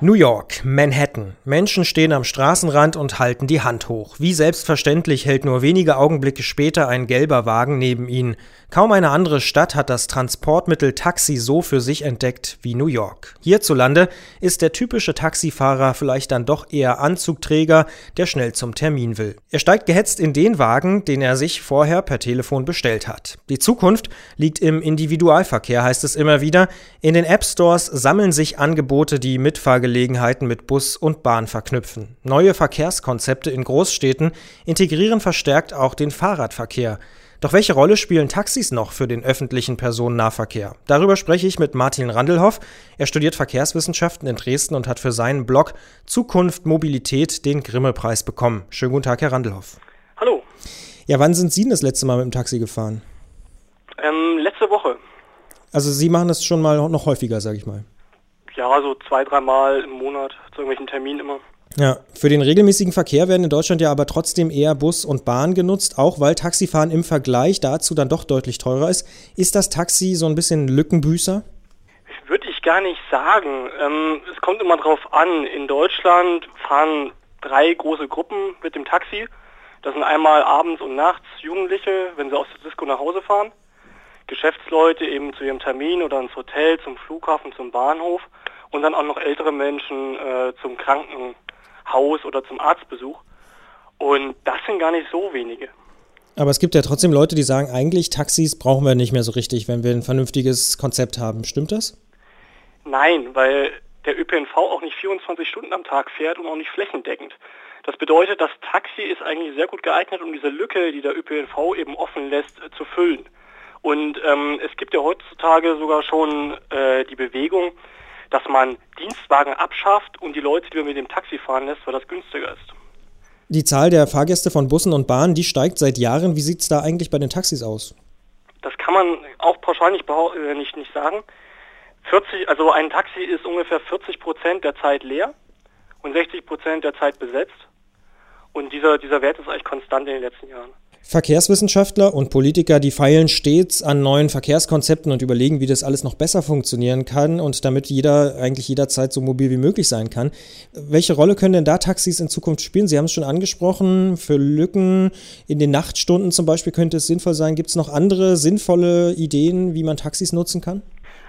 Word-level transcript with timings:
New 0.00 0.14
York, 0.14 0.60
Manhattan. 0.64 1.34
Menschen 1.44 1.84
stehen 1.84 2.12
am 2.12 2.22
Straßenrand 2.22 2.94
und 2.94 3.18
halten 3.18 3.48
die 3.48 3.62
Hand 3.62 3.88
hoch. 3.88 4.14
Wie 4.20 4.32
selbstverständlich 4.32 5.26
hält 5.26 5.44
nur 5.44 5.60
wenige 5.60 5.96
Augenblicke 5.96 6.44
später 6.44 6.86
ein 6.86 7.08
gelber 7.08 7.46
Wagen 7.46 7.78
neben 7.78 8.08
ihnen. 8.08 8.36
Kaum 8.70 8.92
eine 8.92 9.10
andere 9.10 9.40
Stadt 9.40 9.74
hat 9.74 9.90
das 9.90 10.06
Transportmittel 10.06 10.92
Taxi 10.92 11.36
so 11.36 11.62
für 11.62 11.80
sich 11.80 12.02
entdeckt 12.02 12.58
wie 12.62 12.76
New 12.76 12.86
York. 12.86 13.34
Hierzulande 13.40 14.08
ist 14.40 14.62
der 14.62 14.70
typische 14.70 15.14
Taxifahrer 15.14 15.94
vielleicht 15.94 16.30
dann 16.30 16.44
doch 16.44 16.70
eher 16.70 17.00
Anzugträger, 17.00 17.86
der 18.18 18.26
schnell 18.26 18.52
zum 18.52 18.76
Termin 18.76 19.18
will. 19.18 19.34
Er 19.50 19.58
steigt 19.58 19.86
gehetzt 19.86 20.20
in 20.20 20.32
den 20.32 20.60
Wagen, 20.60 21.06
den 21.06 21.22
er 21.22 21.36
sich 21.36 21.60
vorher 21.60 22.02
per 22.02 22.20
Telefon 22.20 22.64
bestellt 22.64 23.08
hat. 23.08 23.38
Die 23.48 23.58
Zukunft 23.58 24.10
liegt 24.36 24.60
im 24.60 24.80
Individualverkehr, 24.80 25.82
heißt 25.82 26.04
es 26.04 26.14
immer 26.14 26.40
wieder. 26.40 26.68
In 27.00 27.14
den 27.14 27.24
App 27.24 27.44
Stores 27.44 27.86
sammeln 27.86 28.30
sich 28.30 28.60
Angebote, 28.60 29.18
die 29.18 29.38
Mitfahrgelegenheiten 29.38 29.87
mit 29.88 30.66
Bus 30.66 30.96
und 30.96 31.22
Bahn 31.22 31.46
verknüpfen. 31.46 32.16
Neue 32.22 32.54
Verkehrskonzepte 32.54 33.50
in 33.50 33.64
Großstädten 33.64 34.32
integrieren 34.64 35.20
verstärkt 35.20 35.74
auch 35.74 35.94
den 35.94 36.10
Fahrradverkehr. 36.10 36.98
Doch 37.40 37.52
welche 37.52 37.72
Rolle 37.72 37.96
spielen 37.96 38.28
Taxis 38.28 38.72
noch 38.72 38.90
für 38.90 39.06
den 39.06 39.22
öffentlichen 39.22 39.76
Personennahverkehr? 39.76 40.74
Darüber 40.88 41.14
spreche 41.14 41.46
ich 41.46 41.60
mit 41.60 41.74
Martin 41.74 42.10
Randelhoff. 42.10 42.58
Er 42.96 43.06
studiert 43.06 43.36
Verkehrswissenschaften 43.36 44.26
in 44.28 44.34
Dresden 44.34 44.74
und 44.74 44.88
hat 44.88 44.98
für 44.98 45.12
seinen 45.12 45.46
Blog 45.46 45.74
Zukunft 46.04 46.66
Mobilität 46.66 47.44
den 47.44 47.62
Grimme-Preis 47.62 48.24
bekommen. 48.24 48.64
Schönen 48.70 48.90
guten 48.90 49.04
Tag, 49.04 49.20
Herr 49.20 49.30
Randelhoff. 49.30 49.78
Hallo. 50.16 50.42
Ja, 51.06 51.20
wann 51.20 51.32
sind 51.32 51.52
Sie 51.52 51.68
das 51.68 51.82
letzte 51.82 52.06
Mal 52.06 52.16
mit 52.16 52.24
dem 52.24 52.32
Taxi 52.32 52.58
gefahren? 52.58 53.02
Ähm, 54.02 54.38
letzte 54.38 54.68
Woche. 54.68 54.96
Also 55.72 55.92
Sie 55.92 56.08
machen 56.08 56.26
das 56.26 56.44
schon 56.44 56.60
mal 56.60 56.88
noch 56.88 57.06
häufiger, 57.06 57.40
sage 57.40 57.56
ich 57.56 57.66
mal. 57.66 57.84
Ja, 58.58 58.82
so 58.82 58.96
zwei, 59.08 59.22
dreimal 59.22 59.84
im 59.84 59.90
Monat 59.90 60.32
zu 60.50 60.62
irgendwelchen 60.62 60.88
Terminen 60.88 61.20
immer. 61.20 61.38
Ja, 61.76 61.98
für 62.12 62.28
den 62.28 62.42
regelmäßigen 62.42 62.92
Verkehr 62.92 63.28
werden 63.28 63.44
in 63.44 63.50
Deutschland 63.50 63.80
ja 63.80 63.88
aber 63.88 64.04
trotzdem 64.04 64.50
eher 64.50 64.74
Bus 64.74 65.04
und 65.04 65.24
Bahn 65.24 65.54
genutzt, 65.54 65.96
auch 65.96 66.18
weil 66.18 66.34
Taxifahren 66.34 66.90
im 66.90 67.04
Vergleich 67.04 67.60
dazu 67.60 67.94
dann 67.94 68.08
doch 68.08 68.24
deutlich 68.24 68.58
teurer 68.58 68.90
ist. 68.90 69.06
Ist 69.36 69.54
das 69.54 69.70
Taxi 69.70 70.16
so 70.16 70.26
ein 70.26 70.34
bisschen 70.34 70.66
Lückenbüßer? 70.66 71.44
Würde 72.26 72.48
ich 72.48 72.60
gar 72.62 72.80
nicht 72.80 73.00
sagen. 73.12 73.70
Ähm, 73.80 74.22
es 74.34 74.40
kommt 74.40 74.60
immer 74.60 74.76
drauf 74.76 75.12
an. 75.12 75.46
In 75.46 75.68
Deutschland 75.68 76.48
fahren 76.66 77.12
drei 77.40 77.72
große 77.72 78.08
Gruppen 78.08 78.56
mit 78.60 78.74
dem 78.74 78.84
Taxi. 78.84 79.28
Das 79.82 79.94
sind 79.94 80.02
einmal 80.02 80.42
abends 80.42 80.82
und 80.82 80.96
nachts 80.96 81.26
Jugendliche, 81.42 82.08
wenn 82.16 82.30
sie 82.30 82.36
aus 82.36 82.48
der 82.56 82.68
Disco 82.68 82.84
nach 82.86 82.98
Hause 82.98 83.22
fahren. 83.22 83.52
Geschäftsleute 84.28 85.04
eben 85.04 85.34
zu 85.34 85.44
ihrem 85.44 85.58
Termin 85.58 86.02
oder 86.02 86.20
ins 86.20 86.34
Hotel, 86.36 86.78
zum 86.80 86.96
Flughafen, 86.96 87.52
zum 87.54 87.70
Bahnhof. 87.72 88.22
Und 88.70 88.82
dann 88.82 88.94
auch 88.94 89.02
noch 89.02 89.16
ältere 89.16 89.50
Menschen 89.50 90.16
äh, 90.16 90.52
zum 90.62 90.76
Kranken 90.76 91.34
Haus 91.90 92.24
oder 92.24 92.44
zum 92.44 92.60
Arztbesuch. 92.60 93.18
Und 93.98 94.36
das 94.44 94.58
sind 94.66 94.78
gar 94.78 94.92
nicht 94.92 95.08
so 95.10 95.32
wenige. 95.32 95.68
Aber 96.36 96.50
es 96.50 96.60
gibt 96.60 96.74
ja 96.74 96.82
trotzdem 96.82 97.12
Leute, 97.12 97.34
die 97.34 97.42
sagen, 97.42 97.68
eigentlich 97.72 98.10
Taxis 98.10 98.56
brauchen 98.56 98.84
wir 98.84 98.94
nicht 98.94 99.12
mehr 99.12 99.24
so 99.24 99.32
richtig, 99.32 99.66
wenn 99.66 99.82
wir 99.82 99.90
ein 99.90 100.02
vernünftiges 100.02 100.78
Konzept 100.78 101.18
haben. 101.18 101.42
Stimmt 101.44 101.72
das? 101.72 102.00
Nein, 102.84 103.34
weil 103.34 103.72
der 104.04 104.18
ÖPNV 104.18 104.56
auch 104.56 104.80
nicht 104.82 104.94
24 104.96 105.48
Stunden 105.48 105.72
am 105.72 105.82
Tag 105.82 106.10
fährt 106.10 106.38
und 106.38 106.46
auch 106.46 106.56
nicht 106.56 106.70
flächendeckend. 106.70 107.34
Das 107.84 107.96
bedeutet, 107.96 108.40
das 108.40 108.50
Taxi 108.70 109.02
ist 109.02 109.22
eigentlich 109.22 109.56
sehr 109.56 109.66
gut 109.66 109.82
geeignet, 109.82 110.20
um 110.22 110.32
diese 110.32 110.48
Lücke, 110.48 110.92
die 110.92 111.00
der 111.00 111.16
ÖPNV 111.16 111.74
eben 111.76 111.96
offen 111.96 112.30
lässt, 112.30 112.58
äh, 112.62 112.70
zu 112.76 112.84
füllen. 112.84 113.26
Und 113.82 114.20
ähm, 114.24 114.60
es 114.64 114.76
gibt 114.76 114.94
ja 114.94 115.00
heutzutage 115.00 115.76
sogar 115.78 116.02
schon 116.02 116.56
äh, 116.70 117.04
die 117.04 117.16
Bewegung, 117.16 117.72
dass 118.30 118.42
man 118.48 118.76
Dienstwagen 118.98 119.54
abschafft 119.54 120.20
und 120.20 120.34
die 120.34 120.40
Leute 120.40 120.68
lieber 120.72 120.84
mit 120.84 120.96
dem 120.96 121.08
Taxi 121.08 121.38
fahren 121.38 121.66
lässt, 121.66 121.86
weil 121.86 121.94
das 121.94 122.06
günstiger 122.08 122.52
ist. 122.52 122.74
Die 123.48 123.64
Zahl 123.64 123.88
der 123.88 124.06
Fahrgäste 124.06 124.50
von 124.50 124.68
Bussen 124.68 124.92
und 124.92 125.06
Bahnen, 125.06 125.34
die 125.34 125.44
steigt 125.44 125.78
seit 125.78 125.96
Jahren. 125.96 126.36
Wie 126.36 126.40
sieht 126.40 126.60
es 126.60 126.68
da 126.68 126.80
eigentlich 126.80 127.08
bei 127.08 127.18
den 127.18 127.30
Taxis 127.30 127.62
aus? 127.62 127.94
Das 128.60 128.76
kann 128.76 128.92
man 128.92 129.18
auch 129.38 129.60
pauschal 129.60 129.92
nicht, 129.92 130.04
äh, 130.08 130.54
nicht, 130.54 130.76
nicht 130.76 130.92
sagen. 130.92 131.22
40, 132.10 132.48
also 132.48 132.70
ein 132.70 132.90
Taxi 132.90 133.20
ist 133.20 133.44
ungefähr 133.46 133.80
40 133.80 134.20
Prozent 134.20 134.64
der 134.64 134.74
Zeit 134.76 135.02
leer 135.02 135.32
und 136.02 136.12
60 136.12 136.44
Prozent 136.44 136.84
der 136.84 136.94
Zeit 136.94 137.18
besetzt. 137.18 137.67
Und 138.58 138.72
dieser, 138.72 138.98
dieser 138.98 139.22
Wert 139.22 139.38
ist 139.38 139.48
eigentlich 139.48 139.62
konstant 139.62 140.08
in 140.08 140.14
den 140.14 140.22
letzten 140.22 140.48
Jahren. 140.48 140.70
Verkehrswissenschaftler 141.00 142.12
und 142.12 142.28
Politiker, 142.28 142.80
die 142.80 142.90
feilen 142.90 143.28
stets 143.28 143.84
an 143.84 144.02
neuen 144.02 144.28
Verkehrskonzepten 144.28 145.12
und 145.12 145.22
überlegen, 145.22 145.60
wie 145.60 145.66
das 145.66 145.84
alles 145.84 146.02
noch 146.02 146.14
besser 146.14 146.42
funktionieren 146.42 147.04
kann 147.04 147.38
und 147.38 147.64
damit 147.64 147.86
jeder 147.86 148.34
eigentlich 148.40 148.66
jederzeit 148.68 149.12
so 149.12 149.20
mobil 149.20 149.48
wie 149.50 149.56
möglich 149.56 149.88
sein 149.88 150.10
kann. 150.10 150.32
Welche 150.72 151.12
Rolle 151.12 151.36
können 151.36 151.52
denn 151.52 151.64
da 151.64 151.78
Taxis 151.78 152.18
in 152.18 152.28
Zukunft 152.28 152.60
spielen? 152.60 152.88
Sie 152.88 152.98
haben 152.98 153.04
es 153.04 153.12
schon 153.12 153.22
angesprochen, 153.22 154.16
für 154.16 154.36
Lücken 154.36 155.12
in 155.46 155.60
den 155.60 155.70
Nachtstunden 155.70 156.32
zum 156.32 156.44
Beispiel 156.44 156.72
könnte 156.72 156.96
es 156.96 157.06
sinnvoll 157.06 157.34
sein. 157.34 157.54
Gibt 157.54 157.68
es 157.68 157.76
noch 157.76 157.88
andere 157.88 158.36
sinnvolle 158.36 159.12
Ideen, 159.12 159.74
wie 159.74 159.84
man 159.84 159.96
Taxis 159.96 160.32
nutzen 160.32 160.60
kann? 160.60 160.82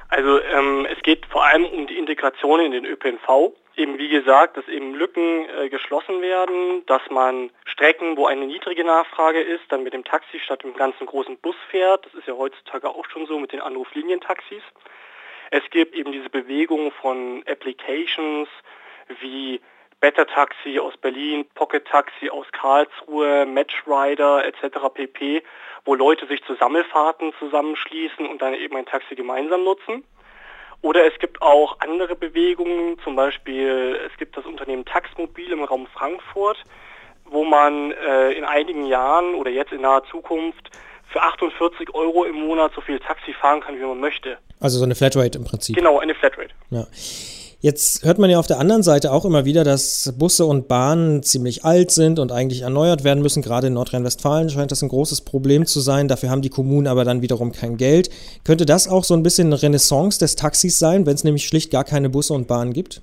Also 0.09 0.41
ähm, 0.41 0.87
es 0.91 1.01
geht 1.03 1.25
vor 1.27 1.45
allem 1.45 1.65
um 1.65 1.87
die 1.87 1.97
Integration 1.97 2.59
in 2.59 2.71
den 2.71 2.85
ÖPNV 2.85 3.53
eben 3.79 3.97
wie 3.97 4.09
gesagt, 4.09 4.57
dass 4.57 4.67
eben 4.67 4.93
Lücken 4.93 5.47
äh, 5.49 5.69
geschlossen 5.69 6.21
werden, 6.21 6.85
dass 6.85 7.01
man 7.09 7.49
Strecken, 7.65 8.17
wo 8.17 8.27
eine 8.27 8.45
niedrige 8.45 8.83
Nachfrage 8.83 9.39
ist, 9.39 9.63
dann 9.69 9.83
mit 9.83 9.93
dem 9.93 10.03
Taxi 10.03 10.39
statt 10.39 10.63
dem 10.63 10.75
ganzen 10.75 11.07
großen 11.07 11.37
Bus 11.37 11.55
fährt. 11.71 12.05
Das 12.05 12.13
ist 12.13 12.27
ja 12.27 12.35
heutzutage 12.35 12.89
auch 12.89 13.05
schon 13.05 13.25
so 13.25 13.39
mit 13.39 13.53
den 13.53 13.61
Anruflinientaxis. 13.61 14.61
Es 15.51 15.63
gibt 15.71 15.95
eben 15.95 16.11
diese 16.11 16.29
Bewegung 16.29 16.91
von 16.91 17.43
Applications 17.47 18.49
wie 19.21 19.61
Better 20.01 20.25
Taxi 20.25 20.79
aus 20.79 20.95
Berlin, 20.97 21.45
Pocket 21.55 21.85
Taxi 21.85 22.29
aus 22.29 22.45
Karlsruhe, 22.51 23.45
Match 23.45 23.83
Rider 23.85 24.45
etc. 24.45 24.77
pp, 24.93 25.43
wo 25.85 25.95
Leute 25.95 26.25
sich 26.27 26.43
zu 26.45 26.55
Sammelfahrten 26.55 27.33
zusammenschließen 27.39 28.25
und 28.25 28.41
dann 28.41 28.53
eben 28.53 28.77
ein 28.77 28.85
Taxi 28.85 29.15
gemeinsam 29.15 29.63
nutzen. 29.63 30.03
Oder 30.81 31.05
es 31.05 31.19
gibt 31.19 31.41
auch 31.41 31.79
andere 31.79 32.15
Bewegungen, 32.15 32.97
zum 33.03 33.15
Beispiel 33.15 33.99
es 34.09 34.17
gibt 34.17 34.37
das 34.37 34.45
Unternehmen 34.45 34.85
Taxmobil 34.85 35.51
im 35.51 35.63
Raum 35.63 35.87
Frankfurt, 35.87 36.63
wo 37.25 37.43
man 37.43 37.91
äh, 37.91 38.31
in 38.31 38.45
einigen 38.45 38.85
Jahren 38.85 39.35
oder 39.35 39.51
jetzt 39.51 39.73
in 39.73 39.81
naher 39.81 40.03
Zukunft 40.09 40.71
für 41.11 41.21
48 41.21 41.93
Euro 41.93 42.23
im 42.23 42.35
Monat 42.35 42.71
so 42.73 42.81
viel 42.81 42.99
Taxi 42.99 43.33
fahren 43.33 43.59
kann, 43.59 43.77
wie 43.77 43.83
man 43.83 43.99
möchte. 43.99 44.37
Also 44.61 44.77
so 44.77 44.85
eine 44.85 44.95
Flatrate 44.95 45.37
im 45.37 45.43
Prinzip. 45.43 45.75
Genau, 45.75 45.99
eine 45.99 46.15
Flatrate. 46.15 46.53
Ja. 46.69 46.85
Jetzt 47.61 48.05
hört 48.05 48.19
man 48.19 48.29
ja 48.29 48.39
auf 48.39 48.47
der 48.47 48.57
anderen 48.57 48.83
Seite 48.83 49.11
auch 49.11 49.25
immer 49.25 49.43
wieder, 49.43 49.65
dass 49.65 50.15
Busse 50.17 50.45
und 50.45 50.69
Bahnen 50.69 51.23
ziemlich 51.23 51.65
alt 51.65 51.91
sind 51.91 52.17
und 52.17 52.31
eigentlich 52.31 52.61
erneuert 52.61 53.03
werden 53.03 53.21
müssen. 53.21 53.43
Gerade 53.43 53.67
in 53.67 53.73
Nordrhein-Westfalen 53.73 54.49
scheint 54.49 54.71
das 54.71 54.81
ein 54.81 54.87
großes 54.87 55.25
Problem 55.25 55.65
zu 55.65 55.81
sein. 55.81 56.07
Dafür 56.07 56.29
haben 56.29 56.41
die 56.41 56.49
Kommunen 56.49 56.87
aber 56.87 57.03
dann 57.03 57.21
wiederum 57.21 57.51
kein 57.51 57.75
Geld. 57.75 58.09
Könnte 58.45 58.65
das 58.65 58.87
auch 58.87 59.03
so 59.03 59.13
ein 59.13 59.23
bisschen 59.23 59.47
eine 59.47 59.61
Renaissance 59.61 60.17
des 60.19 60.37
Taxis 60.37 60.79
sein, 60.79 61.05
wenn 61.05 61.15
es 61.15 61.25
nämlich 61.25 61.47
schlicht 61.47 61.69
gar 61.69 61.83
keine 61.83 62.09
Busse 62.09 62.33
und 62.33 62.47
Bahnen 62.47 62.71
gibt? 62.71 63.01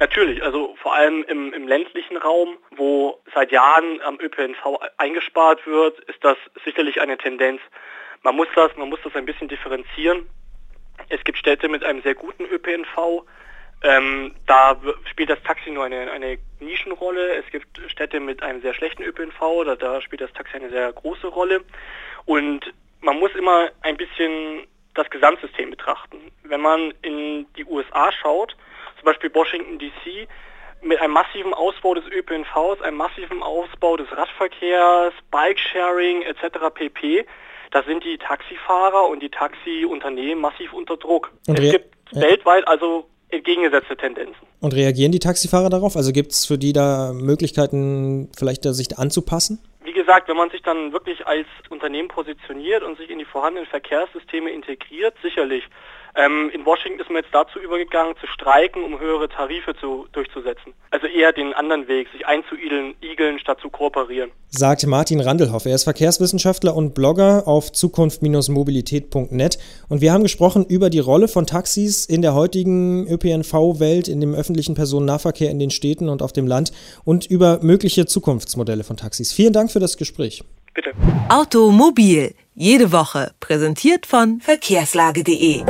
Natürlich, 0.00 0.42
also 0.42 0.74
vor 0.82 0.96
allem 0.96 1.24
im, 1.28 1.52
im 1.52 1.68
ländlichen 1.68 2.16
Raum, 2.16 2.56
wo 2.76 3.20
seit 3.32 3.52
Jahren 3.52 4.00
am 4.04 4.18
ÖPNV 4.20 4.80
eingespart 4.96 5.64
wird, 5.68 6.00
ist 6.08 6.18
das 6.22 6.36
sicherlich 6.64 7.00
eine 7.00 7.16
Tendenz. 7.16 7.60
Man 8.24 8.34
muss 8.34 8.48
das, 8.56 8.76
man 8.76 8.88
muss 8.88 8.98
das 9.04 9.14
ein 9.14 9.24
bisschen 9.24 9.46
differenzieren. 9.46 10.26
Es 11.10 11.22
gibt 11.22 11.38
Städte 11.38 11.68
mit 11.68 11.84
einem 11.84 12.02
sehr 12.02 12.16
guten 12.16 12.44
ÖPNV, 12.44 13.22
ähm, 13.82 14.34
da 14.46 14.76
spielt 15.10 15.30
das 15.30 15.42
Taxi 15.42 15.70
nur 15.70 15.84
eine, 15.84 16.10
eine 16.10 16.38
Nischenrolle. 16.60 17.36
Es 17.36 17.50
gibt 17.50 17.80
Städte 17.88 18.20
mit 18.20 18.42
einem 18.42 18.62
sehr 18.62 18.74
schlechten 18.74 19.02
ÖPNV, 19.02 19.64
da, 19.64 19.76
da 19.76 20.00
spielt 20.00 20.22
das 20.22 20.32
Taxi 20.32 20.56
eine 20.56 20.70
sehr 20.70 20.92
große 20.92 21.26
Rolle. 21.26 21.62
Und 22.24 22.72
man 23.00 23.18
muss 23.18 23.34
immer 23.34 23.70
ein 23.82 23.96
bisschen 23.96 24.66
das 24.94 25.10
Gesamtsystem 25.10 25.70
betrachten. 25.70 26.18
Wenn 26.44 26.60
man 26.60 26.94
in 27.02 27.46
die 27.56 27.64
USA 27.64 28.12
schaut, 28.12 28.56
zum 28.96 29.04
Beispiel 29.04 29.34
Washington 29.34 29.78
DC, 29.78 30.28
mit 30.82 31.00
einem 31.00 31.12
massiven 31.14 31.54
Ausbau 31.54 31.94
des 31.94 32.04
ÖPNVs, 32.06 32.82
einem 32.82 32.96
massiven 32.96 33.42
Ausbau 33.42 33.96
des 33.96 34.10
Radverkehrs, 34.12 35.14
Bikesharing 35.30 36.22
etc. 36.22 36.58
pp., 36.72 37.26
da 37.70 37.82
sind 37.82 38.04
die 38.04 38.18
Taxifahrer 38.18 39.08
und 39.08 39.20
die 39.20 39.30
Taxiunternehmen 39.30 40.40
massiv 40.40 40.72
unter 40.72 40.96
Druck. 40.96 41.32
Und 41.48 41.58
es 41.58 41.72
gibt 41.72 41.94
ja. 42.12 42.20
weltweit 42.22 42.68
also 42.68 43.08
entgegengesetzte 43.30 43.96
Tendenzen. 43.96 44.36
Und 44.60 44.74
reagieren 44.74 45.12
die 45.12 45.18
Taxifahrer 45.18 45.70
darauf? 45.70 45.96
Also 45.96 46.12
gibt 46.12 46.32
es 46.32 46.46
für 46.46 46.58
die 46.58 46.72
da 46.72 47.12
Möglichkeiten, 47.12 48.30
vielleicht 48.36 48.64
sich 48.64 48.98
anzupassen? 48.98 49.58
Wie 49.82 49.92
gesagt, 49.92 50.28
wenn 50.28 50.36
man 50.36 50.50
sich 50.50 50.62
dann 50.62 50.92
wirklich 50.92 51.26
als 51.26 51.46
Unternehmen 51.68 52.08
positioniert 52.08 52.82
und 52.82 52.96
sich 52.98 53.10
in 53.10 53.18
die 53.18 53.24
vorhandenen 53.24 53.68
Verkehrssysteme 53.68 54.50
integriert, 54.50 55.14
sicherlich. 55.22 55.64
Ähm, 56.16 56.50
in 56.54 56.64
Washington 56.64 57.00
ist 57.00 57.10
man 57.10 57.22
jetzt 57.22 57.34
dazu 57.34 57.58
übergegangen, 57.58 58.14
zu 58.20 58.26
streiken, 58.28 58.84
um 58.84 59.00
höhere 59.00 59.28
Tarife 59.28 59.74
zu, 59.74 60.06
durchzusetzen. 60.12 60.72
Also 60.90 61.06
eher 61.08 61.32
den 61.32 61.52
anderen 61.54 61.88
Weg, 61.88 62.08
sich 62.12 62.26
einzuigeln, 62.26 62.94
igeln, 63.00 63.40
statt 63.40 63.58
zu 63.60 63.68
kooperieren. 63.68 64.30
Sagt 64.48 64.86
Martin 64.86 65.20
Randelhoff. 65.20 65.66
Er 65.66 65.74
ist 65.74 65.84
Verkehrswissenschaftler 65.84 66.76
und 66.76 66.94
Blogger 66.94 67.48
auf 67.48 67.72
zukunft-mobilität.net. 67.72 69.58
Und 69.88 70.00
wir 70.00 70.12
haben 70.12 70.22
gesprochen 70.22 70.64
über 70.64 70.88
die 70.88 71.00
Rolle 71.00 71.26
von 71.26 71.46
Taxis 71.46 72.06
in 72.06 72.22
der 72.22 72.34
heutigen 72.34 73.08
ÖPNV-Welt, 73.08 74.06
in 74.06 74.20
dem 74.20 74.34
öffentlichen 74.34 74.76
Personennahverkehr 74.76 75.50
in 75.50 75.58
den 75.58 75.70
Städten 75.70 76.08
und 76.08 76.22
auf 76.22 76.32
dem 76.32 76.46
Land 76.46 76.70
und 77.04 77.26
über 77.26 77.58
mögliche 77.62 78.06
Zukunftsmodelle 78.06 78.84
von 78.84 78.96
Taxis. 78.96 79.32
Vielen 79.32 79.52
Dank 79.52 79.72
für 79.72 79.80
das 79.80 79.96
Gespräch. 79.96 80.44
Bitte. 80.74 80.92
Automobil. 81.28 82.34
Jede 82.54 82.92
Woche. 82.92 83.32
Präsentiert 83.40 84.06
von 84.06 84.40
verkehrslage.de. 84.40 85.64